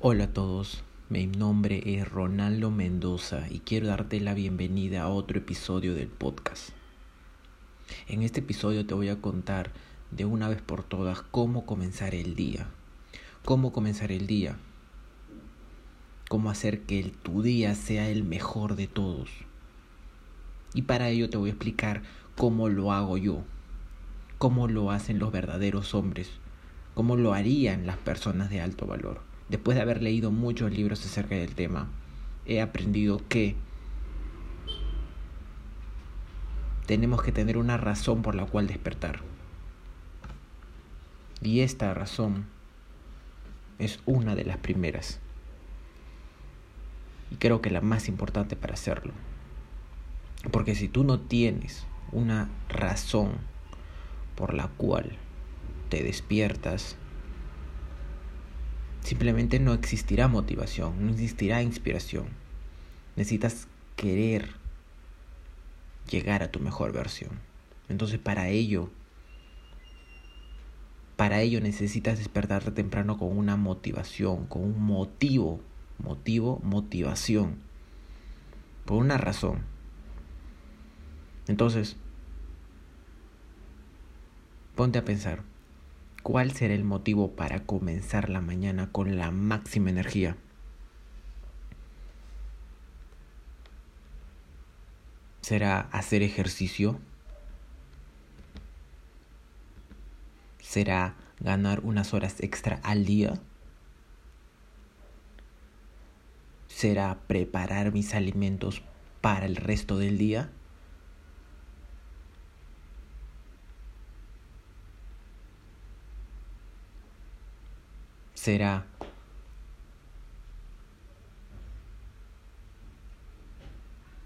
Hola 0.00 0.24
a 0.24 0.32
todos, 0.32 0.82
mi 1.10 1.26
nombre 1.26 1.82
es 1.84 2.10
Ronaldo 2.10 2.70
Mendoza 2.70 3.46
y 3.50 3.60
quiero 3.60 3.88
darte 3.88 4.18
la 4.18 4.32
bienvenida 4.32 5.02
a 5.02 5.08
otro 5.08 5.38
episodio 5.38 5.94
del 5.94 6.08
podcast. 6.08 6.70
En 8.08 8.22
este 8.22 8.40
episodio 8.40 8.86
te 8.86 8.94
voy 8.94 9.10
a 9.10 9.20
contar 9.20 9.72
de 10.10 10.24
una 10.24 10.48
vez 10.48 10.62
por 10.62 10.84
todas 10.84 11.20
cómo 11.20 11.66
comenzar 11.66 12.14
el 12.14 12.34
día. 12.34 12.66
Cómo 13.44 13.72
comenzar 13.72 14.10
el 14.10 14.26
día. 14.26 14.56
Cómo 16.30 16.48
hacer 16.50 16.84
que 16.84 16.98
el, 16.98 17.12
tu 17.12 17.42
día 17.42 17.74
sea 17.74 18.08
el 18.08 18.24
mejor 18.24 18.76
de 18.76 18.86
todos. 18.86 19.28
Y 20.72 20.82
para 20.82 21.10
ello 21.10 21.28
te 21.28 21.36
voy 21.36 21.50
a 21.50 21.52
explicar 21.52 22.02
cómo 22.36 22.70
lo 22.70 22.90
hago 22.92 23.18
yo. 23.18 23.44
Cómo 24.38 24.66
lo 24.66 24.90
hacen 24.90 25.18
los 25.18 25.30
verdaderos 25.30 25.94
hombres. 25.94 26.30
Cómo 26.94 27.16
lo 27.16 27.34
harían 27.34 27.86
las 27.86 27.98
personas 27.98 28.48
de 28.48 28.62
alto 28.62 28.86
valor. 28.86 29.33
Después 29.48 29.76
de 29.76 29.82
haber 29.82 30.02
leído 30.02 30.30
muchos 30.30 30.72
libros 30.72 31.04
acerca 31.04 31.34
del 31.34 31.54
tema, 31.54 31.88
he 32.46 32.60
aprendido 32.60 33.20
que 33.28 33.56
tenemos 36.86 37.22
que 37.22 37.32
tener 37.32 37.56
una 37.56 37.76
razón 37.76 38.22
por 38.22 38.34
la 38.34 38.46
cual 38.46 38.66
despertar. 38.66 39.20
Y 41.42 41.60
esta 41.60 41.92
razón 41.92 42.46
es 43.78 44.00
una 44.06 44.34
de 44.34 44.44
las 44.44 44.58
primeras. 44.58 45.20
Y 47.30 47.36
creo 47.36 47.60
que 47.60 47.70
la 47.70 47.80
más 47.80 48.08
importante 48.08 48.56
para 48.56 48.74
hacerlo. 48.74 49.12
Porque 50.50 50.74
si 50.74 50.88
tú 50.88 51.04
no 51.04 51.20
tienes 51.20 51.86
una 52.12 52.48
razón 52.68 53.32
por 54.36 54.54
la 54.54 54.68
cual 54.68 55.16
te 55.88 56.02
despiertas, 56.02 56.96
Simplemente 59.04 59.60
no 59.60 59.74
existirá 59.74 60.28
motivación, 60.28 61.04
no 61.04 61.12
existirá 61.12 61.62
inspiración. 61.62 62.24
Necesitas 63.16 63.68
querer 63.96 64.48
llegar 66.10 66.42
a 66.42 66.50
tu 66.50 66.58
mejor 66.58 66.92
versión. 66.92 67.32
Entonces 67.90 68.18
para 68.18 68.48
ello, 68.48 68.90
para 71.16 71.42
ello 71.42 71.60
necesitas 71.60 72.18
despertarte 72.18 72.70
temprano 72.70 73.18
con 73.18 73.36
una 73.36 73.56
motivación, 73.56 74.46
con 74.46 74.62
un 74.62 74.82
motivo, 74.82 75.60
motivo, 75.98 76.58
motivación, 76.64 77.58
por 78.86 78.96
una 78.96 79.18
razón. 79.18 79.58
Entonces, 81.46 81.96
ponte 84.74 84.98
a 84.98 85.04
pensar. 85.04 85.42
¿Cuál 86.24 86.52
será 86.52 86.72
el 86.72 86.84
motivo 86.84 87.32
para 87.32 87.66
comenzar 87.66 88.30
la 88.30 88.40
mañana 88.40 88.90
con 88.90 89.18
la 89.18 89.30
máxima 89.30 89.90
energía? 89.90 90.38
¿Será 95.42 95.80
hacer 95.80 96.22
ejercicio? 96.22 96.98
¿Será 100.60 101.14
ganar 101.40 101.80
unas 101.80 102.14
horas 102.14 102.40
extra 102.40 102.80
al 102.82 103.04
día? 103.04 103.34
¿Será 106.68 107.18
preparar 107.26 107.92
mis 107.92 108.14
alimentos 108.14 108.80
para 109.20 109.44
el 109.44 109.56
resto 109.56 109.98
del 109.98 110.16
día? 110.16 110.50
Será 118.44 118.84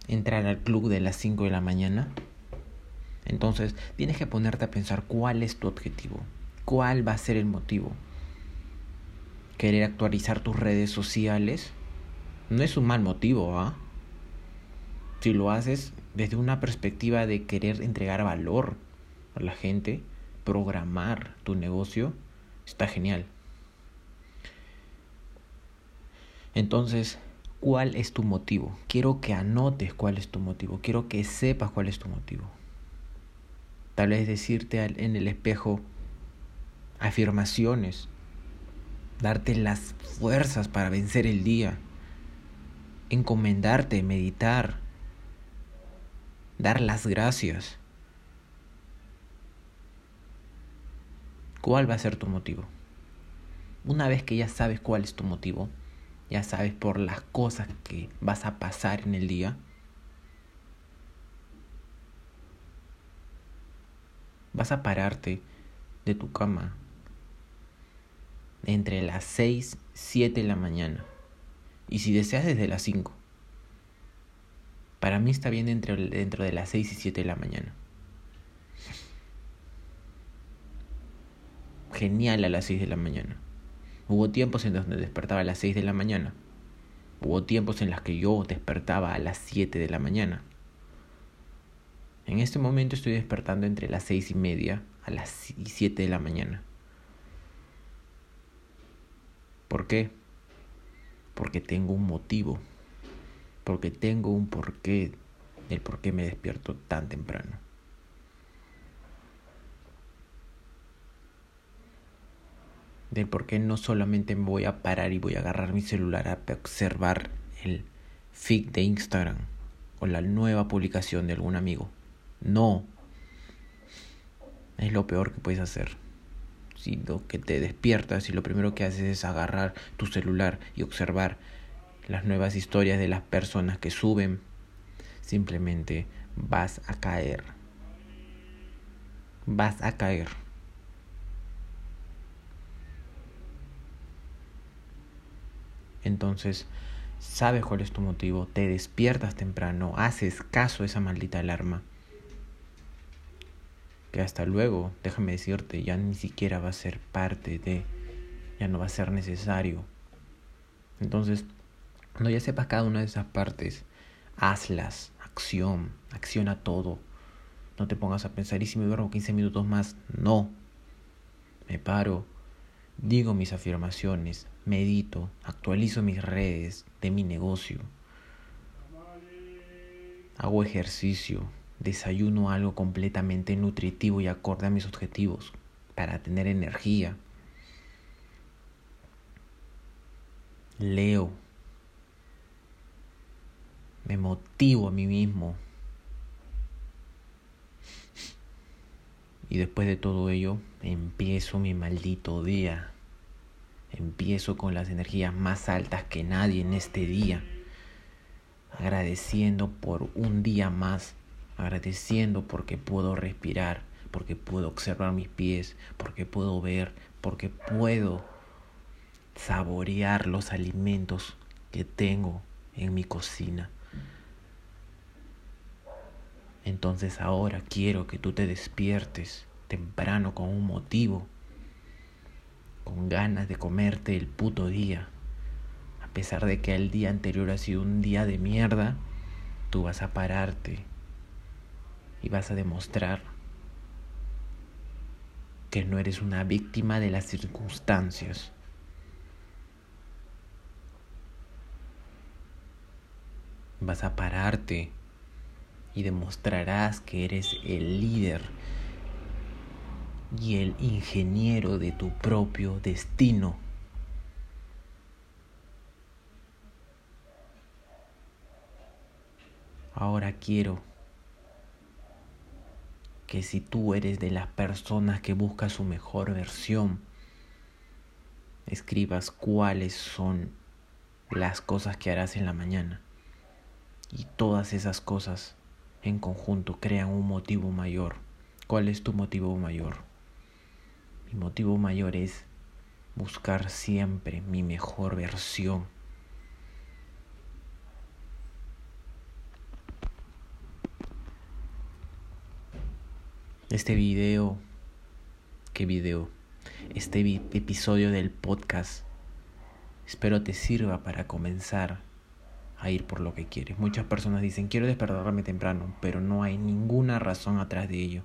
entrar 0.09 0.45
al 0.45 0.59
club 0.59 0.89
de 0.89 0.99
las 0.99 1.15
5 1.15 1.45
de 1.45 1.51
la 1.51 1.61
mañana. 1.61 2.09
Entonces 3.27 3.77
tienes 3.95 4.17
que 4.17 4.27
ponerte 4.27 4.65
a 4.65 4.73
pensar 4.73 5.05
cuál 5.05 5.45
es 5.45 5.61
tu 5.61 5.69
objetivo, 5.69 6.19
cuál 6.65 7.07
va 7.07 7.13
a 7.13 7.19
ser 7.19 7.37
el 7.37 7.45
motivo. 7.45 7.93
Querer 9.57 9.85
actualizar 9.85 10.41
tus 10.41 10.57
redes 10.57 10.91
sociales 10.91 11.71
no 12.51 12.65
es 12.65 12.77
un 12.77 12.87
mal 12.87 13.01
motivo, 13.01 13.57
¿ah? 13.61 13.77
Si 15.21 15.33
lo 15.33 15.53
haces 15.53 15.93
desde 16.15 16.35
una 16.35 16.59
perspectiva 16.59 17.25
de 17.27 17.45
querer 17.45 17.83
entregar 17.83 18.25
valor 18.25 18.75
a 19.37 19.41
la 19.41 19.53
gente, 19.53 20.03
programar 20.43 21.37
tu 21.45 21.55
negocio, 21.55 22.15
está 22.67 22.89
genial. 22.89 23.27
Entonces, 26.59 27.21
¿cuál 27.61 27.95
es 27.95 28.13
tu 28.13 28.25
motivo? 28.25 28.77
Quiero 28.89 29.21
que 29.21 29.33
anotes 29.33 29.95
cuál 29.95 30.19
es 30.19 30.27
tu 30.27 30.41
motivo, 30.41 30.81
quiero 30.83 31.09
que 31.09 31.23
sepas 31.23 31.71
cuál 31.71 31.87
es 31.87 32.01
tu 32.01 32.09
motivo. 32.09 32.51
Tal 33.95 34.09
vez 34.09 34.27
decirte 34.27 34.83
en 34.83 35.15
el 35.15 35.29
espejo 35.29 35.81
afirmaciones, 36.99 38.09
darte 39.21 39.55
las 39.55 39.95
fuerzas 40.19 40.67
para 40.67 40.91
vencer 40.91 41.29
el 41.29 41.45
día, 41.45 41.79
encomendarte, 43.09 44.03
meditar, 44.03 44.79
dar 46.59 46.81
las 46.81 47.07
gracias. 47.07 47.79
¿Cuál 51.61 51.89
va 51.89 51.95
a 51.95 51.99
ser 51.99 52.17
tu 52.17 52.27
motivo? 52.27 52.65
Una 53.85 54.09
vez 54.09 54.25
que 54.25 54.35
ya 54.35 54.49
sabes 54.49 54.81
cuál 54.81 55.05
es 55.05 55.15
tu 55.15 55.23
motivo, 55.23 55.69
ya 56.31 56.43
sabes, 56.43 56.73
por 56.73 56.99
las 56.99 57.21
cosas 57.21 57.69
que 57.85 58.09
vas 58.21 58.45
a 58.45 58.59
pasar 58.59 59.03
en 59.03 59.15
el 59.15 59.29
día, 59.29 59.57
vas 64.53 64.73
a 64.73 64.83
pararte 64.83 65.41
de 66.05 66.15
tu 66.15 66.33
cama 66.33 66.75
entre 68.65 69.01
las 69.03 69.25
6, 69.25 69.79
7 69.95 70.43
de 70.43 70.49
la 70.49 70.57
mañana. 70.57 71.05
Y 71.89 72.01
si 72.01 72.13
deseas 72.13 72.45
desde 72.45 72.69
las 72.69 72.83
5. 72.83 73.13
Para 75.01 75.21
mí 75.21 75.31
está 75.31 75.49
bien 75.49 75.67
dentro, 75.67 75.97
dentro 75.97 76.45
de 76.45 76.53
las 76.53 76.71
6 76.71 76.93
y 76.93 76.95
7 76.97 77.23
de 77.23 77.27
la 77.27 77.37
mañana. 77.37 77.73
Genial 81.95 82.45
a 82.45 82.49
las 82.49 82.67
6 82.67 82.81
de 82.81 82.87
la 82.87 82.97
mañana. 82.97 83.41
Hubo 84.09 84.31
tiempos 84.31 84.65
en 84.65 84.73
donde 84.73 84.97
despertaba 84.97 85.43
a 85.43 85.45
las 85.45 85.59
6 85.59 85.75
de 85.75 85.83
la 85.83 85.93
mañana. 85.93 86.33
Hubo 87.21 87.45
tiempos 87.45 87.83
en 87.83 87.91
los 87.91 88.01
que 88.01 88.19
yo 88.19 88.43
despertaba 88.49 89.13
a 89.13 89.19
las 89.19 89.37
7 89.37 89.79
de 89.79 89.89
la 89.91 89.99
mañana. 89.99 90.43
En 92.27 92.39
este 92.39 92.59
momento 92.59 92.97
estoy 92.97 93.13
despertando 93.13 93.67
entre 93.67 93.89
las 93.89 94.05
6 94.05 94.31
y 94.31 94.35
media 94.35 94.83
a 95.05 95.11
las 95.11 95.53
7 95.63 96.03
de 96.03 96.09
la 96.09 96.19
mañana. 96.19 96.63
¿Por 99.69 99.87
qué? 99.87 100.11
Porque 101.35 101.61
tengo 101.61 101.93
un 101.93 102.07
motivo. 102.07 102.59
Porque 103.65 103.91
tengo 103.91 104.31
un 104.31 104.49
porqué 104.49 105.13
del 105.69 105.83
por 105.83 106.01
qué 106.01 106.13
me 106.13 106.23
despierto 106.23 106.75
tan 106.75 107.11
temprano. 107.11 107.68
Del 113.11 113.27
por 113.27 113.47
qué 113.47 113.59
no 113.59 113.77
solamente 113.77 114.37
me 114.37 114.45
voy 114.45 114.65
a 114.65 114.83
parar 114.83 115.13
y 115.13 115.19
voy 115.19 115.37
a 115.37 115.41
agarrar 115.41 115.73
mi 115.73 115.81
celular 115.81 116.29
a 116.29 116.39
observar 116.53 117.31
el 117.65 117.85
feed 118.33 118.69
de 118.71 118.83
Instagram 118.83 119.39
o 120.01 120.07
la 120.07 120.21
nueva 120.21 120.69
publicación 120.69 121.27
de 121.27 121.33
algún 121.33 121.57
amigo. 121.57 121.91
No. 122.41 122.85
Es 124.77 124.93
lo 124.93 125.07
peor 125.07 125.33
que 125.33 125.41
puedes 125.41 125.61
hacer. 125.61 125.97
Si 126.77 126.97
lo 126.97 127.27
que 127.27 127.39
te 127.39 127.59
despiertas 127.59 128.29
y 128.29 128.33
lo 128.33 128.43
primero 128.43 128.75
que 128.75 128.85
haces 128.85 129.03
es 129.03 129.25
agarrar 129.25 129.75
tu 129.97 130.07
celular 130.07 130.61
y 130.77 130.83
observar 130.83 131.37
las 132.07 132.25
nuevas 132.25 132.55
historias 132.55 132.99
de 132.99 133.09
las 133.09 133.23
personas 133.23 133.79
que 133.79 133.91
suben, 133.91 134.41
simplemente 135.21 136.07
vas 136.37 136.81
a 136.87 136.95
caer. 136.95 137.43
Vas 139.47 139.83
a 139.83 139.97
caer. 139.97 140.29
Entonces, 146.09 146.67
sabes 147.21 147.65
cuál 147.65 147.83
es 147.83 147.93
tu 147.93 148.01
motivo, 148.01 148.49
te 148.51 148.67
despiertas 148.67 149.35
temprano, 149.35 149.93
haces 149.97 150.43
caso 150.43 150.83
a 150.83 150.87
esa 150.87 151.01
maldita 151.01 151.39
alarma. 151.39 151.83
Que 154.11 154.23
hasta 154.23 154.47
luego, 154.47 154.91
déjame 155.03 155.33
decirte, 155.33 155.83
ya 155.83 155.99
ni 155.99 156.15
siquiera 156.15 156.59
va 156.59 156.71
a 156.71 156.73
ser 156.73 156.99
parte 156.99 157.59
de, 157.59 157.85
ya 158.59 158.69
no 158.69 158.79
va 158.79 158.87
a 158.87 158.89
ser 158.89 159.13
necesario. 159.13 159.85
Entonces, 160.99 161.45
cuando 162.15 162.31
ya 162.31 162.41
sepas 162.41 162.67
cada 162.67 162.85
una 162.85 163.01
de 163.01 163.05
esas 163.05 163.27
partes, 163.27 163.85
hazlas, 164.39 165.13
acción, 165.23 165.91
acciona 166.11 166.57
todo. 166.57 166.99
No 167.79 167.87
te 167.87 167.97
pongas 167.97 168.25
a 168.25 168.33
pensar, 168.33 168.63
¿y 168.63 168.67
si 168.67 168.79
me 168.79 168.87
duermo 168.87 169.11
15 169.11 169.35
minutos 169.35 169.67
más? 169.67 169.95
No. 170.17 170.49
Me 171.69 171.79
paro, 171.79 172.25
digo 172.99 173.33
mis 173.33 173.53
afirmaciones, 173.53 174.47
medito, 174.65 175.31
actualizo 175.43 176.03
mis 176.03 176.21
redes 176.21 176.85
de 177.01 177.11
mi 177.11 177.23
negocio, 177.23 177.81
hago 180.37 180.63
ejercicio, 180.63 181.49
desayuno 181.79 182.51
algo 182.51 182.75
completamente 182.75 183.57
nutritivo 183.57 184.21
y 184.21 184.29
acorde 184.29 184.67
a 184.67 184.71
mis 184.71 184.87
objetivos 184.87 185.53
para 185.95 186.23
tener 186.23 186.47
energía. 186.47 187.17
Leo, 190.79 191.31
me 194.07 194.17
motivo 194.17 194.89
a 194.89 194.93
mí 194.93 195.07
mismo. 195.07 195.57
Y 199.51 199.59
después 199.59 199.89
de 199.89 199.97
todo 199.97 200.29
ello, 200.31 200.59
empiezo 200.83 201.59
mi 201.59 201.75
maldito 201.75 202.45
día. 202.45 202.91
Empiezo 203.93 204.57
con 204.57 204.75
las 204.75 204.91
energías 204.91 205.33
más 205.33 205.69
altas 205.69 206.05
que 206.05 206.23
nadie 206.23 206.61
en 206.61 206.75
este 206.75 207.07
día. 207.07 207.43
Agradeciendo 208.79 209.71
por 209.71 210.11
un 210.15 210.43
día 210.43 210.71
más. 210.71 211.15
Agradeciendo 211.57 212.43
porque 212.43 212.77
puedo 212.77 213.17
respirar, 213.17 213.83
porque 214.11 214.37
puedo 214.37 214.69
observar 214.69 215.13
mis 215.13 215.29
pies, 215.29 215.77
porque 215.97 216.27
puedo 216.27 216.61
ver, 216.61 216.93
porque 217.21 217.49
puedo 217.49 218.25
saborear 219.35 220.27
los 220.27 220.53
alimentos 220.53 221.37
que 221.73 221.85
tengo 221.85 222.43
en 222.77 222.95
mi 222.95 223.05
cocina. 223.05 223.71
Entonces 226.69 227.23
ahora 227.23 227.63
quiero 227.67 228.07
que 228.07 228.19
tú 228.19 228.35
te 228.35 228.47
despiertes 228.47 229.47
temprano 229.69 230.35
con 230.35 230.51
un 230.51 230.67
motivo, 230.67 231.27
con 232.85 233.09
ganas 233.09 233.49
de 233.49 233.57
comerte 233.57 234.15
el 234.15 234.27
puto 234.27 234.67
día. 234.67 235.09
A 236.03 236.09
pesar 236.09 236.45
de 236.45 236.61
que 236.61 236.75
el 236.75 236.91
día 236.91 237.09
anterior 237.09 237.49
ha 237.49 237.57
sido 237.57 237.81
un 237.81 238.03
día 238.03 238.27
de 238.27 238.37
mierda, 238.37 238.99
tú 239.71 239.85
vas 239.85 240.03
a 240.03 240.13
pararte 240.13 240.85
y 242.23 242.29
vas 242.29 242.51
a 242.51 242.55
demostrar 242.55 243.23
que 245.71 245.87
no 245.87 245.99
eres 245.99 246.21
una 246.21 246.45
víctima 246.45 247.01
de 247.01 247.11
las 247.11 247.25
circunstancias. 247.25 248.53
Vas 253.81 254.05
a 254.05 254.17
pararte 254.17 254.93
y 255.99 256.05
demostrarás 256.05 257.01
que 257.01 257.25
eres 257.25 257.57
el 257.65 258.01
líder 258.01 258.43
y 260.41 260.59
el 260.59 260.77
ingeniero 260.79 261.77
de 261.77 261.91
tu 261.91 262.11
propio 262.11 262.79
destino. 262.79 263.57
Ahora 269.93 270.35
quiero 270.35 270.81
que 273.27 273.43
si 273.43 273.59
tú 273.59 273.93
eres 273.93 274.21
de 274.21 274.31
las 274.31 274.47
personas 274.47 275.21
que 275.21 275.33
busca 275.33 275.69
su 275.69 275.83
mejor 275.83 276.33
versión, 276.33 277.01
escribas 278.69 279.33
cuáles 279.33 279.95
son 279.95 280.53
las 281.29 281.61
cosas 281.61 281.97
que 281.97 282.13
harás 282.13 282.37
en 282.37 282.47
la 282.47 282.53
mañana. 282.53 283.01
Y 284.13 284.27
todas 284.37 284.73
esas 284.73 285.01
cosas 285.01 285.58
en 286.03 286.19
conjunto 286.19 286.79
crean 286.81 287.09
un 287.09 287.27
motivo 287.27 287.71
mayor. 287.71 288.17
¿Cuál 288.67 288.89
es 288.89 289.03
tu 289.03 289.13
motivo 289.13 289.57
mayor? 289.57 289.97
Mi 291.27 291.39
motivo 291.39 291.77
mayor 291.79 292.17
es 292.17 292.45
buscar 293.15 293.71
siempre 293.71 294.41
mi 294.41 294.63
mejor 294.63 295.17
versión. 295.17 295.87
Este 303.71 303.95
video, 303.95 304.57
¿qué 305.75 305.85
video? 305.85 306.31
Este 306.95 307.21
episodio 307.53 308.11
del 308.11 308.31
podcast 308.31 309.05
espero 310.07 310.43
te 310.43 310.55
sirva 310.55 311.03
para 311.03 311.27
comenzar 311.27 312.01
a 312.81 312.91
ir 312.91 313.05
por 313.05 313.21
lo 313.21 313.35
que 313.35 313.47
quieres. 313.47 313.79
Muchas 313.79 314.05
personas 314.05 314.43
dicen, 314.43 314.69
quiero 314.69 314.87
despertarme 314.87 315.43
temprano, 315.43 315.95
pero 316.01 316.21
no 316.21 316.43
hay 316.43 316.59
ninguna 316.59 317.19
razón 317.19 317.59
atrás 317.59 317.89
de 317.89 317.97
ello. 317.97 318.23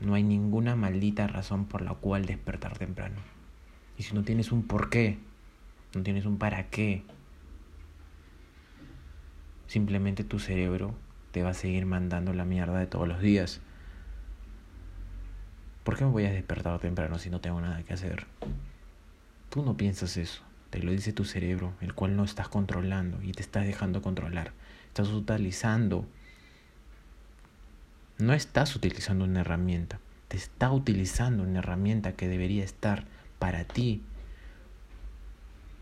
No 0.00 0.14
hay 0.14 0.22
ninguna 0.22 0.76
maldita 0.76 1.26
razón 1.26 1.66
por 1.66 1.82
la 1.82 1.94
cual 1.94 2.26
despertar 2.26 2.78
temprano. 2.78 3.16
Y 3.98 4.04
si 4.04 4.14
no 4.14 4.22
tienes 4.22 4.52
un 4.52 4.62
por 4.62 4.88
qué, 4.90 5.18
no 5.94 6.02
tienes 6.02 6.26
un 6.26 6.38
para 6.38 6.68
qué, 6.70 7.04
simplemente 9.66 10.22
tu 10.22 10.38
cerebro 10.38 10.94
te 11.30 11.42
va 11.42 11.50
a 11.50 11.54
seguir 11.54 11.86
mandando 11.86 12.32
la 12.34 12.44
mierda 12.44 12.78
de 12.78 12.86
todos 12.86 13.08
los 13.08 13.20
días. 13.20 13.60
¿Por 15.82 15.96
qué 15.96 16.04
me 16.04 16.10
voy 16.10 16.26
a 16.26 16.30
despertar 16.30 16.78
temprano 16.78 17.18
si 17.18 17.30
no 17.30 17.40
tengo 17.40 17.60
nada 17.60 17.82
que 17.82 17.94
hacer? 17.94 18.26
Tú 19.50 19.62
no 19.62 19.76
piensas 19.76 20.16
eso. 20.16 20.42
Te 20.72 20.82
lo 20.82 20.90
dice 20.90 21.12
tu 21.12 21.26
cerebro, 21.26 21.74
el 21.82 21.92
cual 21.92 22.16
no 22.16 22.24
estás 22.24 22.48
controlando 22.48 23.20
y 23.22 23.32
te 23.32 23.42
estás 23.42 23.66
dejando 23.66 24.00
controlar. 24.00 24.54
Estás 24.86 25.10
utilizando, 25.10 26.06
no 28.16 28.32
estás 28.32 28.74
utilizando 28.74 29.26
una 29.26 29.40
herramienta, 29.42 29.98
te 30.28 30.38
está 30.38 30.72
utilizando 30.72 31.42
una 31.42 31.58
herramienta 31.58 32.12
que 32.12 32.26
debería 32.26 32.64
estar 32.64 33.04
para 33.38 33.64
ti 33.64 34.00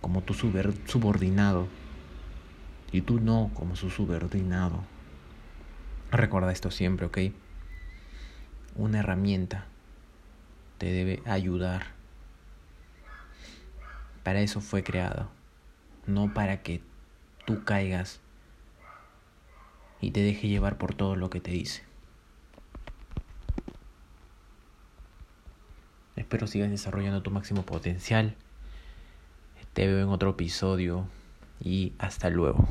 como 0.01 0.23
tu 0.23 0.35
subordinado 0.35 1.69
y 2.91 3.03
tú 3.03 3.21
no 3.21 3.53
como 3.55 3.77
su 3.77 3.91
subordinado. 3.91 4.83
Recuerda 6.11 6.51
esto 6.51 6.73
siempre, 6.73 7.07
¿ok? 7.07 7.19
Una 8.75 8.99
herramienta 8.99 9.67
te 10.79 10.87
debe 10.87 11.23
ayudar 11.27 12.00
para 14.23 14.41
eso 14.41 14.61
fue 14.61 14.83
creado, 14.83 15.29
no 16.07 16.33
para 16.35 16.63
que 16.63 16.83
tú 17.47 17.65
caigas 17.65 18.21
y 20.01 20.11
te 20.11 20.21
deje 20.21 20.49
llevar 20.49 20.79
por 20.79 20.95
todo 20.95 21.17
lo 21.17 21.31
que 21.31 21.41
te 21.41 21.51
dice. 21.51 21.83
Espero 26.17 26.47
sigas 26.47 26.71
desarrollando 26.71 27.23
tu 27.23 27.31
máximo 27.31 27.63
potencial. 27.63 28.35
Te 29.73 29.87
veo 29.87 30.01
en 30.01 30.09
otro 30.09 30.31
episodio 30.31 31.07
y 31.61 31.93
hasta 31.99 32.29
luego. 32.29 32.69